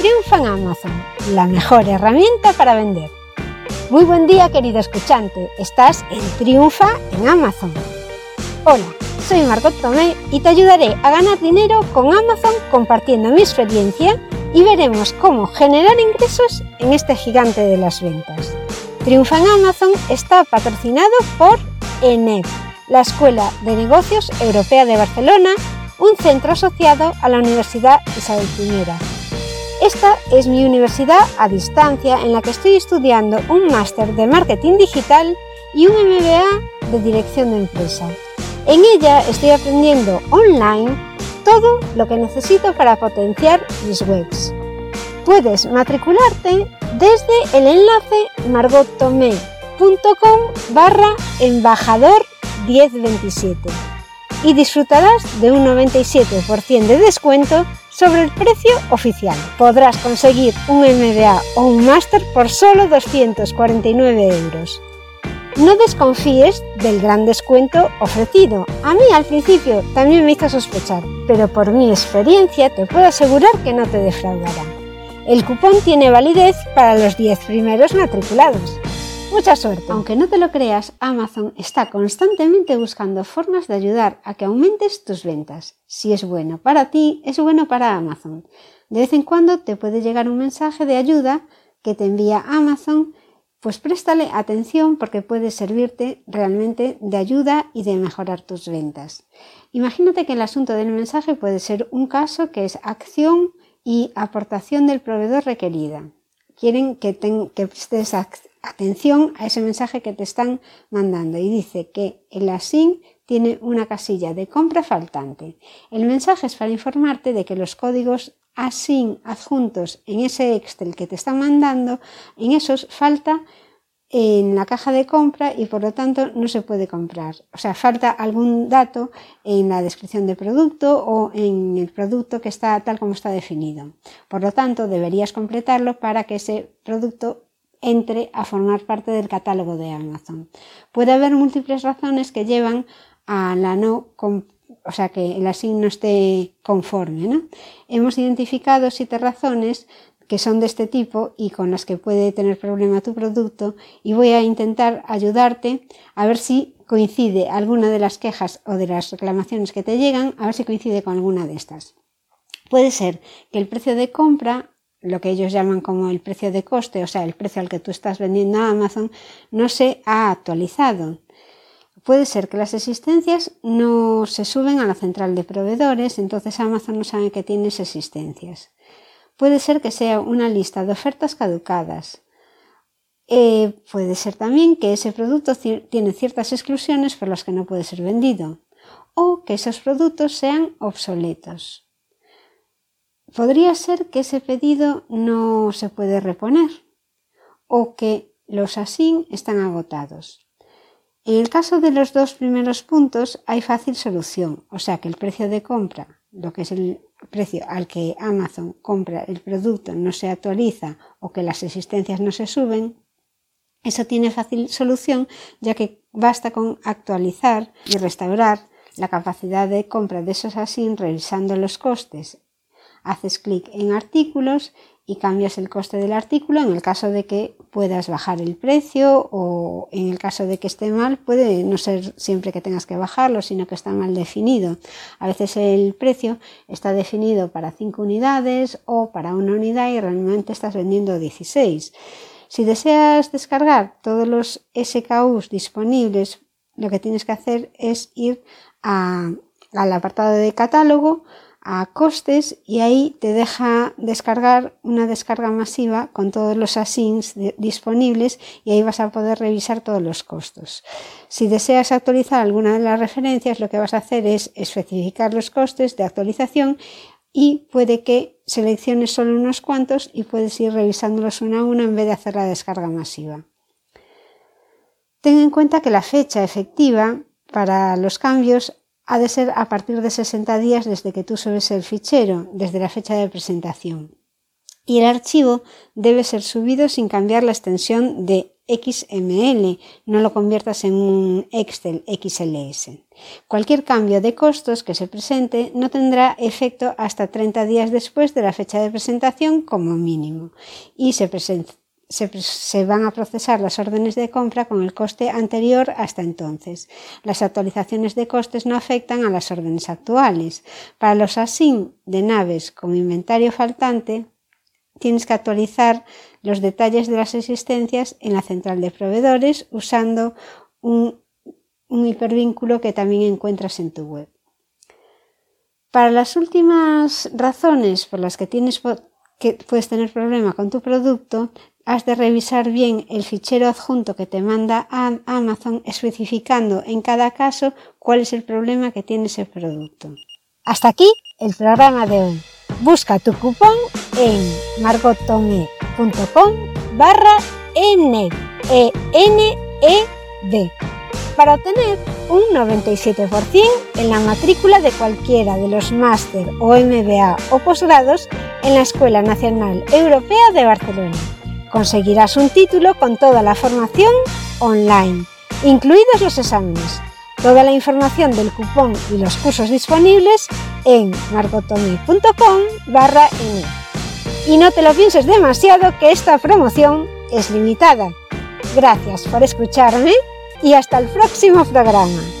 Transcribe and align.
Triunfa 0.00 0.38
en 0.38 0.46
Amazon, 0.46 1.04
la 1.34 1.46
mejor 1.46 1.86
herramienta 1.86 2.54
para 2.54 2.74
vender. 2.74 3.10
Muy 3.90 4.04
buen 4.04 4.26
día 4.26 4.48
querido 4.48 4.78
escuchante, 4.78 5.50
estás 5.58 6.06
en 6.10 6.22
Triunfa 6.38 6.88
en 7.12 7.28
Amazon. 7.28 7.70
Hola, 8.64 8.86
soy 9.28 9.42
Margot 9.42 9.78
Tomé 9.82 10.16
y 10.30 10.40
te 10.40 10.48
ayudaré 10.48 10.96
a 11.02 11.10
ganar 11.10 11.38
dinero 11.38 11.80
con 11.92 12.14
Amazon 12.14 12.54
compartiendo 12.70 13.28
mi 13.28 13.42
experiencia 13.42 14.18
y 14.54 14.62
veremos 14.62 15.12
cómo 15.12 15.44
generar 15.44 16.00
ingresos 16.00 16.62
en 16.78 16.94
este 16.94 17.14
gigante 17.14 17.60
de 17.60 17.76
las 17.76 18.00
ventas. 18.00 18.54
Triunfa 19.04 19.36
en 19.36 19.48
Amazon 19.48 19.90
está 20.08 20.44
patrocinado 20.44 21.12
por 21.36 21.58
ENEP, 22.00 22.46
la 22.88 23.02
Escuela 23.02 23.50
de 23.66 23.76
Negocios 23.76 24.30
Europea 24.40 24.86
de 24.86 24.96
Barcelona, 24.96 25.50
un 25.98 26.16
centro 26.16 26.52
asociado 26.52 27.12
a 27.20 27.28
la 27.28 27.36
Universidad 27.36 28.00
Isabel 28.16 28.48
I 28.58 29.09
esta 29.80 30.16
es 30.30 30.46
mi 30.46 30.64
universidad 30.64 31.20
a 31.38 31.48
distancia 31.48 32.20
en 32.20 32.32
la 32.32 32.42
que 32.42 32.50
estoy 32.50 32.76
estudiando 32.76 33.38
un 33.48 33.66
máster 33.68 34.14
de 34.14 34.26
marketing 34.26 34.76
digital 34.76 35.36
y 35.74 35.86
un 35.86 35.94
MBA 35.94 36.90
de 36.90 37.00
dirección 37.00 37.50
de 37.50 37.58
empresa. 37.58 38.08
En 38.66 38.82
ella 38.84 39.20
estoy 39.28 39.50
aprendiendo 39.50 40.20
online 40.30 40.90
todo 41.44 41.80
lo 41.96 42.06
que 42.06 42.16
necesito 42.16 42.74
para 42.74 42.96
potenciar 42.96 43.66
mis 43.86 44.02
webs. 44.02 44.52
Puedes 45.24 45.66
matricularte 45.66 46.66
desde 46.98 47.58
el 47.58 47.66
enlace 47.66 48.28
margottomé.com 48.48 50.40
barra 50.70 51.16
embajador 51.40 52.26
1027 52.66 53.58
y 54.44 54.54
disfrutarás 54.54 55.40
de 55.40 55.52
un 55.52 55.64
97% 55.64 56.86
de 56.86 56.98
descuento 56.98 57.64
sobre 58.00 58.22
el 58.22 58.30
precio 58.30 58.70
oficial. 58.88 59.36
Podrás 59.58 59.94
conseguir 59.98 60.54
un 60.68 60.78
MBA 60.80 61.38
o 61.54 61.66
un 61.66 61.84
máster 61.84 62.22
por 62.32 62.48
solo 62.48 62.88
249 62.88 64.28
euros. 64.38 64.80
No 65.56 65.76
desconfíes 65.76 66.62
del 66.76 67.02
gran 67.02 67.26
descuento 67.26 67.90
ofrecido. 68.00 68.64
A 68.82 68.94
mí 68.94 69.04
al 69.12 69.26
principio 69.26 69.84
también 69.92 70.24
me 70.24 70.32
hizo 70.32 70.48
sospechar, 70.48 71.02
pero 71.26 71.48
por 71.48 71.72
mi 71.72 71.90
experiencia 71.90 72.74
te 72.74 72.86
puedo 72.86 73.04
asegurar 73.04 73.52
que 73.64 73.74
no 73.74 73.84
te 73.84 73.98
defraudará. 73.98 74.64
El 75.26 75.44
cupón 75.44 75.74
tiene 75.84 76.10
validez 76.10 76.56
para 76.74 76.96
los 76.96 77.18
10 77.18 77.38
primeros 77.40 77.94
matriculados. 77.94 78.79
Mucha 79.32 79.54
suerte. 79.54 79.84
Aunque 79.88 80.16
no 80.16 80.28
te 80.28 80.38
lo 80.38 80.50
creas, 80.50 80.92
Amazon 80.98 81.54
está 81.56 81.88
constantemente 81.88 82.76
buscando 82.76 83.22
formas 83.22 83.68
de 83.68 83.74
ayudar 83.74 84.20
a 84.24 84.34
que 84.34 84.44
aumentes 84.44 85.04
tus 85.04 85.24
ventas. 85.24 85.76
Si 85.86 86.12
es 86.12 86.24
bueno 86.24 86.58
para 86.58 86.90
ti, 86.90 87.22
es 87.24 87.38
bueno 87.38 87.68
para 87.68 87.94
Amazon. 87.94 88.44
De 88.88 89.00
vez 89.00 89.12
en 89.12 89.22
cuando 89.22 89.60
te 89.60 89.76
puede 89.76 90.02
llegar 90.02 90.28
un 90.28 90.38
mensaje 90.38 90.84
de 90.84 90.96
ayuda 90.96 91.46
que 91.82 91.94
te 91.94 92.06
envía 92.06 92.44
Amazon, 92.46 93.14
pues 93.60 93.78
préstale 93.78 94.30
atención 94.32 94.96
porque 94.96 95.22
puede 95.22 95.52
servirte 95.52 96.24
realmente 96.26 96.98
de 97.00 97.16
ayuda 97.16 97.70
y 97.72 97.84
de 97.84 97.96
mejorar 97.96 98.42
tus 98.42 98.68
ventas. 98.68 99.28
Imagínate 99.70 100.26
que 100.26 100.32
el 100.32 100.42
asunto 100.42 100.72
del 100.72 100.88
mensaje 100.88 101.34
puede 101.34 101.60
ser 101.60 101.86
un 101.92 102.08
caso 102.08 102.50
que 102.50 102.64
es 102.64 102.80
acción 102.82 103.52
y 103.84 104.10
aportación 104.16 104.88
del 104.88 105.00
proveedor 105.00 105.44
requerida. 105.44 106.10
Quieren 106.56 106.96
que, 106.96 107.16
que 107.54 107.66
prestes 107.68 108.12
atención 108.62 109.32
a 109.38 109.46
ese 109.46 109.60
mensaje 109.60 110.02
que 110.02 110.12
te 110.12 110.22
están 110.22 110.60
mandando 110.90 111.38
y 111.38 111.48
dice 111.48 111.90
que 111.90 112.26
el 112.30 112.48
ASIN 112.48 113.02
tiene 113.26 113.58
una 113.62 113.86
casilla 113.86 114.34
de 114.34 114.48
compra 114.48 114.82
faltante. 114.82 115.56
El 115.90 116.04
mensaje 116.04 116.46
es 116.46 116.56
para 116.56 116.70
informarte 116.70 117.32
de 117.32 117.44
que 117.44 117.56
los 117.56 117.76
códigos 117.76 118.34
ASIN 118.54 119.20
adjuntos 119.24 120.02
en 120.06 120.20
ese 120.20 120.56
Excel 120.56 120.96
que 120.96 121.06
te 121.06 121.14
están 121.14 121.38
mandando, 121.38 122.00
en 122.36 122.52
esos 122.52 122.86
falta 122.90 123.42
en 124.12 124.56
la 124.56 124.66
caja 124.66 124.90
de 124.90 125.06
compra 125.06 125.54
y 125.56 125.66
por 125.66 125.82
lo 125.82 125.94
tanto 125.94 126.32
no 126.34 126.48
se 126.48 126.62
puede 126.62 126.88
comprar. 126.88 127.36
O 127.52 127.58
sea, 127.58 127.74
falta 127.74 128.10
algún 128.10 128.68
dato 128.68 129.12
en 129.44 129.68
la 129.68 129.82
descripción 129.82 130.26
del 130.26 130.36
producto 130.36 131.04
o 131.06 131.30
en 131.32 131.78
el 131.78 131.92
producto 131.92 132.40
que 132.40 132.48
está 132.48 132.80
tal 132.80 132.98
como 132.98 133.12
está 133.12 133.30
definido. 133.30 133.92
Por 134.28 134.42
lo 134.42 134.50
tanto, 134.50 134.88
deberías 134.88 135.32
completarlo 135.32 136.00
para 136.00 136.24
que 136.24 136.34
ese 136.34 136.72
producto 136.82 137.44
entre 137.80 138.30
a 138.32 138.44
formar 138.44 138.80
parte 138.80 139.10
del 139.10 139.28
catálogo 139.28 139.76
de 139.76 139.90
Amazon. 139.90 140.48
Puede 140.92 141.12
haber 141.12 141.32
múltiples 141.32 141.82
razones 141.82 142.32
que 142.32 142.44
llevan 142.44 142.86
a 143.26 143.54
la 143.56 143.76
no, 143.76 144.08
o 144.16 144.92
sea, 144.92 145.08
que 145.08 145.36
el 145.36 145.46
asigno 145.46 145.86
esté 145.86 146.54
conforme. 146.62 147.28
¿no? 147.28 147.42
Hemos 147.88 148.18
identificado 148.18 148.90
siete 148.90 149.18
razones 149.18 149.86
que 150.30 150.38
son 150.38 150.60
de 150.60 150.66
este 150.66 150.86
tipo 150.86 151.34
y 151.36 151.50
con 151.50 151.72
las 151.72 151.84
que 151.84 151.96
puede 151.96 152.30
tener 152.30 152.56
problema 152.56 153.00
tu 153.00 153.14
producto 153.14 153.74
y 154.04 154.12
voy 154.12 154.28
a 154.28 154.42
intentar 154.42 155.02
ayudarte 155.08 155.88
a 156.14 156.24
ver 156.24 156.38
si 156.38 156.76
coincide 156.86 157.48
alguna 157.48 157.90
de 157.90 157.98
las 157.98 158.18
quejas 158.18 158.60
o 158.64 158.74
de 158.74 158.86
las 158.86 159.10
reclamaciones 159.10 159.72
que 159.72 159.82
te 159.82 159.98
llegan, 159.98 160.34
a 160.38 160.46
ver 160.46 160.54
si 160.54 160.64
coincide 160.64 161.02
con 161.02 161.14
alguna 161.14 161.48
de 161.48 161.54
estas. 161.54 161.96
Puede 162.68 162.92
ser 162.92 163.20
que 163.50 163.58
el 163.58 163.66
precio 163.66 163.96
de 163.96 164.12
compra 164.12 164.70
lo 165.02 165.20
que 165.20 165.30
ellos 165.30 165.52
llaman 165.52 165.80
como 165.80 166.10
el 166.10 166.20
precio 166.20 166.52
de 166.52 166.64
coste, 166.64 167.02
o 167.02 167.06
sea, 167.06 167.24
el 167.24 167.34
precio 167.34 167.60
al 167.60 167.68
que 167.68 167.80
tú 167.80 167.90
estás 167.90 168.18
vendiendo 168.18 168.58
a 168.58 168.70
Amazon, 168.70 169.10
no 169.50 169.68
se 169.68 170.02
ha 170.04 170.30
actualizado. 170.30 171.18
Puede 172.04 172.26
ser 172.26 172.48
que 172.48 172.56
las 172.56 172.74
existencias 172.74 173.52
no 173.62 174.26
se 174.26 174.44
suben 174.44 174.78
a 174.78 174.86
la 174.86 174.94
central 174.94 175.34
de 175.34 175.44
proveedores, 175.44 176.18
entonces 176.18 176.60
Amazon 176.60 176.98
no 176.98 177.04
sabe 177.04 177.30
que 177.30 177.42
tienes 177.42 177.80
existencias. 177.80 178.70
Puede 179.36 179.58
ser 179.58 179.80
que 179.80 179.90
sea 179.90 180.20
una 180.20 180.48
lista 180.48 180.84
de 180.84 180.92
ofertas 180.92 181.34
caducadas. 181.34 182.22
Eh, 183.26 183.72
puede 183.90 184.14
ser 184.14 184.34
también 184.34 184.76
que 184.76 184.92
ese 184.92 185.12
producto 185.12 185.54
tiene 185.54 186.12
ciertas 186.12 186.52
exclusiones 186.52 187.16
por 187.16 187.28
las 187.28 187.44
que 187.44 187.52
no 187.52 187.64
puede 187.64 187.84
ser 187.84 188.02
vendido 188.02 188.58
o 189.14 189.44
que 189.44 189.54
esos 189.54 189.80
productos 189.80 190.34
sean 190.34 190.74
obsoletos 190.78 191.89
podría 193.34 193.74
ser 193.74 194.06
que 194.10 194.20
ese 194.20 194.40
pedido 194.40 195.04
no 195.08 195.72
se 195.72 195.88
puede 195.88 196.20
reponer 196.20 196.70
o 197.66 197.94
que 197.94 198.34
los 198.46 198.78
ASIN 198.78 199.26
están 199.30 199.60
agotados. 199.60 200.46
En 201.24 201.36
el 201.36 201.50
caso 201.50 201.80
de 201.80 201.90
los 201.90 202.12
dos 202.12 202.34
primeros 202.34 202.82
puntos 202.82 203.42
hay 203.46 203.60
fácil 203.60 203.94
solución, 203.94 204.64
o 204.70 204.78
sea 204.78 204.98
que 204.98 205.08
el 205.08 205.16
precio 205.16 205.48
de 205.48 205.62
compra, 205.62 206.22
lo 206.32 206.52
que 206.52 206.62
es 206.62 206.72
el 206.72 207.00
precio 207.30 207.64
al 207.68 207.86
que 207.86 208.16
Amazon 208.18 208.72
compra 208.80 209.24
el 209.24 209.40
producto, 209.40 209.94
no 209.94 210.12
se 210.12 210.30
actualiza 210.30 210.98
o 211.20 211.32
que 211.32 211.42
las 211.42 211.62
existencias 211.62 212.20
no 212.20 212.32
se 212.32 212.46
suben, 212.46 212.96
eso 213.82 214.04
tiene 214.06 214.30
fácil 214.30 214.68
solución 214.68 215.28
ya 215.60 215.74
que 215.74 216.02
basta 216.12 216.50
con 216.50 216.80
actualizar 216.84 217.72
y 217.86 217.98
restaurar 217.98 218.68
la 218.96 219.08
capacidad 219.08 219.68
de 219.68 219.88
compra 219.88 220.22
de 220.22 220.32
esos 220.32 220.56
ASIN 220.56 220.96
revisando 220.96 221.56
los 221.56 221.78
costes 221.78 222.42
haces 223.02 223.38
clic 223.38 223.68
en 223.72 223.92
artículos 223.92 224.72
y 225.06 225.16
cambias 225.16 225.58
el 225.58 225.68
coste 225.68 225.96
del 225.96 226.12
artículo. 226.12 226.60
En 226.60 226.72
el 226.72 226.82
caso 226.82 227.10
de 227.10 227.26
que 227.26 227.56
puedas 227.70 228.08
bajar 228.08 228.40
el 228.40 228.54
precio 228.56 229.28
o 229.32 229.88
en 229.90 230.08
el 230.08 230.18
caso 230.18 230.46
de 230.46 230.58
que 230.58 230.66
esté 230.68 230.90
mal 230.90 231.18
puede 231.18 231.64
no 231.64 231.78
ser 231.78 232.14
siempre 232.16 232.52
que 232.52 232.60
tengas 232.60 232.86
que 232.86 232.96
bajarlo 232.96 233.42
sino 233.42 233.66
que 233.66 233.74
está 233.74 233.90
mal 233.90 234.14
definido. 234.14 234.76
A 235.18 235.26
veces 235.26 235.56
el 235.56 235.94
precio 235.94 236.38
está 236.68 236.92
definido 236.92 237.48
para 237.48 237.72
5 237.72 238.02
unidades 238.02 238.78
o 238.84 239.10
para 239.10 239.34
una 239.34 239.52
unidad 239.52 239.90
y 239.90 240.00
realmente 240.00 240.52
estás 240.52 240.74
vendiendo 240.74 241.18
16 241.18 241.92
si 242.50 242.64
deseas 242.64 243.30
descargar 243.30 243.94
todos 244.02 244.26
los 244.26 244.66
SKUs 244.74 245.50
disponibles 245.50 246.40
lo 246.74 246.90
que 246.90 246.98
tienes 246.98 247.24
que 247.24 247.30
hacer 247.30 247.70
es 247.78 248.10
ir 248.16 248.42
al 248.82 249.38
apartado 249.72 250.32
de 250.32 250.52
catálogo 250.52 251.22
a 251.62 251.86
costes 251.86 252.58
y 252.64 252.80
ahí 252.80 253.16
te 253.20 253.32
deja 253.34 253.92
descargar 253.98 254.78
una 254.82 255.06
descarga 255.06 255.50
masiva 255.50 256.08
con 256.12 256.30
todos 256.30 256.56
los 256.56 256.76
asins 256.76 257.34
disponibles 257.58 258.40
y 258.64 258.72
ahí 258.72 258.82
vas 258.82 259.00
a 259.00 259.10
poder 259.10 259.38
revisar 259.38 259.82
todos 259.82 260.00
los 260.00 260.24
costos. 260.24 260.82
Si 261.28 261.48
deseas 261.48 261.92
actualizar 261.92 262.40
alguna 262.40 262.72
de 262.72 262.84
las 262.84 262.98
referencias, 262.98 263.60
lo 263.60 263.68
que 263.68 263.78
vas 263.78 263.92
a 263.92 263.98
hacer 263.98 264.26
es 264.26 264.52
especificar 264.54 265.34
los 265.34 265.50
costes 265.50 265.96
de 265.96 266.04
actualización 266.04 266.78
y 267.32 267.68
puede 267.70 268.02
que 268.02 268.40
selecciones 268.46 269.12
solo 269.12 269.38
unos 269.38 269.60
cuantos 269.60 270.10
y 270.12 270.24
puedes 270.24 270.58
ir 270.60 270.72
revisándolos 270.72 271.42
uno 271.42 271.58
a 271.58 271.64
uno 271.64 271.82
en 271.82 271.94
vez 271.94 272.06
de 272.06 272.12
hacer 272.12 272.36
la 272.36 272.44
descarga 272.44 272.88
masiva. 272.88 273.44
Ten 275.20 275.38
en 275.38 275.50
cuenta 275.50 275.82
que 275.82 275.90
la 275.90 276.02
fecha 276.02 276.42
efectiva 276.42 277.20
para 277.52 277.96
los 277.96 278.18
cambios 278.18 278.79
ha 279.10 279.18
de 279.18 279.28
ser 279.28 279.52
a 279.56 279.68
partir 279.68 280.00
de 280.02 280.10
60 280.10 280.58
días 280.58 280.84
desde 280.84 281.12
que 281.12 281.24
tú 281.24 281.36
subes 281.36 281.72
el 281.72 281.82
fichero, 281.82 282.46
desde 282.52 282.78
la 282.78 282.88
fecha 282.88 283.14
de 283.16 283.28
presentación. 283.28 284.16
Y 284.86 285.00
el 285.00 285.04
archivo 285.04 285.62
debe 285.96 286.22
ser 286.22 286.42
subido 286.42 286.88
sin 286.88 287.08
cambiar 287.08 287.42
la 287.42 287.50
extensión 287.50 288.24
de 288.24 288.54
XML, 288.68 289.80
no 290.06 290.20
lo 290.20 290.32
conviertas 290.32 290.84
en 290.84 290.94
un 290.94 291.48
Excel 291.50 292.04
XLS. 292.06 292.90
Cualquier 293.48 293.82
cambio 293.82 294.20
de 294.20 294.36
costos 294.36 294.84
que 294.84 294.94
se 294.94 295.08
presente 295.08 295.72
no 295.74 295.90
tendrá 295.90 296.36
efecto 296.38 296.94
hasta 296.96 297.26
30 297.26 297.66
días 297.66 297.90
después 297.90 298.32
de 298.34 298.42
la 298.42 298.52
fecha 298.52 298.80
de 298.80 298.90
presentación 298.90 299.62
como 299.62 299.96
mínimo 299.96 300.52
y 300.96 301.14
se, 301.14 301.28
se, 302.10 302.84
van 302.84 303.04
a 303.04 303.12
procesar 303.12 303.60
las 303.60 303.78
órdenes 303.78 304.16
de 304.16 304.30
compra 304.30 304.64
con 304.64 304.82
el 304.82 304.92
coste 304.92 305.30
anterior 305.30 305.94
hasta 305.96 306.22
entonces. 306.22 306.88
Las 307.22 307.40
actualizaciones 307.40 308.16
de 308.16 308.26
costes 308.26 308.66
no 308.66 308.76
afectan 308.76 309.24
a 309.24 309.30
las 309.30 309.50
órdenes 309.52 309.88
actuales. 309.88 310.64
Para 310.98 311.14
los 311.14 311.38
ASIN 311.38 311.94
de 312.06 312.22
naves 312.22 312.72
con 312.72 312.96
inventario 312.96 313.52
faltante, 313.52 314.26
tienes 314.98 315.24
que 315.24 315.34
actualizar 315.34 316.04
los 316.42 316.60
detalles 316.60 317.06
de 317.06 317.16
las 317.16 317.34
existencias 317.34 318.16
en 318.18 318.32
la 318.32 318.42
central 318.42 318.80
de 318.80 318.90
proveedores 318.90 319.68
usando 319.70 320.34
un, 320.80 321.20
un 321.86 322.06
hipervínculo 322.06 322.80
que 322.80 322.92
también 322.92 323.22
encuentras 323.22 323.78
en 323.78 323.92
tu 323.92 324.02
web. 324.02 324.28
Para 325.92 326.10
las 326.10 326.36
últimas 326.36 327.30
razones 327.34 328.06
por 328.06 328.18
las 328.18 328.36
que, 328.36 328.48
tienes, 328.48 328.82
que 329.38 329.54
puedes 329.54 329.88
tener 329.88 330.12
problema 330.12 330.52
con 330.52 330.70
tu 330.70 330.80
producto, 330.80 331.50
has 331.84 332.04
de 332.04 332.14
revisar 332.14 332.70
bien 332.70 333.06
el 333.08 333.24
fichero 333.24 333.68
adjunto 333.68 334.14
que 334.14 334.26
te 334.26 334.42
manda 334.42 334.86
Amazon 334.90 335.82
especificando 335.84 336.82
en 336.86 337.02
cada 337.02 337.30
caso 337.32 337.72
cuál 337.98 338.20
es 338.20 338.32
el 338.32 338.42
problema 338.42 338.90
que 338.90 339.02
tiene 339.02 339.26
ese 339.26 339.44
producto. 339.44 340.14
Hasta 340.64 340.88
aquí 340.88 341.10
el 341.38 341.54
programa 341.54 342.06
de 342.06 342.18
hoy. 342.18 342.42
Busca 342.82 343.18
tu 343.18 343.32
cupón 343.34 343.74
en 344.18 344.82
margotome.com 344.82 346.52
barra 346.96 347.36
NED, 347.74 348.32
e 348.70 348.92
-N 349.12 349.38
-E 349.82 350.06
-D, 350.50 350.70
para 351.36 351.54
obtener 351.54 351.98
un 352.28 352.42
97% 352.52 353.64
en 353.96 354.10
la 354.10 354.20
matrícula 354.20 354.80
de 354.80 354.92
cualquiera 354.92 355.56
de 355.56 355.68
los 355.68 355.92
máster 355.92 356.48
o 356.60 356.76
MBA 356.76 357.36
o 357.50 357.58
posgrados 357.58 358.28
en 358.62 358.74
la 358.74 358.82
Escuela 358.82 359.22
Nacional 359.22 359.84
Europea 359.92 360.52
de 360.52 360.64
Barcelona 360.64 361.29
conseguirás 361.70 362.36
un 362.36 362.50
título 362.50 362.94
con 362.94 363.16
toda 363.16 363.42
la 363.42 363.54
formación 363.54 364.12
online, 364.58 365.24
incluidos 365.64 366.20
los 366.20 366.38
exámenes. 366.38 367.00
Toda 367.42 367.62
la 367.62 367.72
información 367.72 368.32
del 368.32 368.52
cupón 368.52 368.92
y 369.10 369.16
los 369.16 369.36
cursos 369.38 369.70
disponibles 369.70 370.48
en 370.84 371.10
margotome.com 371.32 372.60
barra 372.88 373.28
Y 374.46 374.58
no 374.58 374.70
te 374.70 374.82
lo 374.82 374.92
pienses 374.92 375.24
demasiado 375.24 375.98
que 375.98 376.12
esta 376.12 376.36
promoción 376.36 377.06
es 377.32 377.50
limitada. 377.50 378.10
Gracias 378.76 379.22
por 379.22 379.42
escucharme 379.42 380.12
y 380.62 380.74
hasta 380.74 380.98
el 380.98 381.08
próximo 381.08 381.64
programa. 381.64 382.39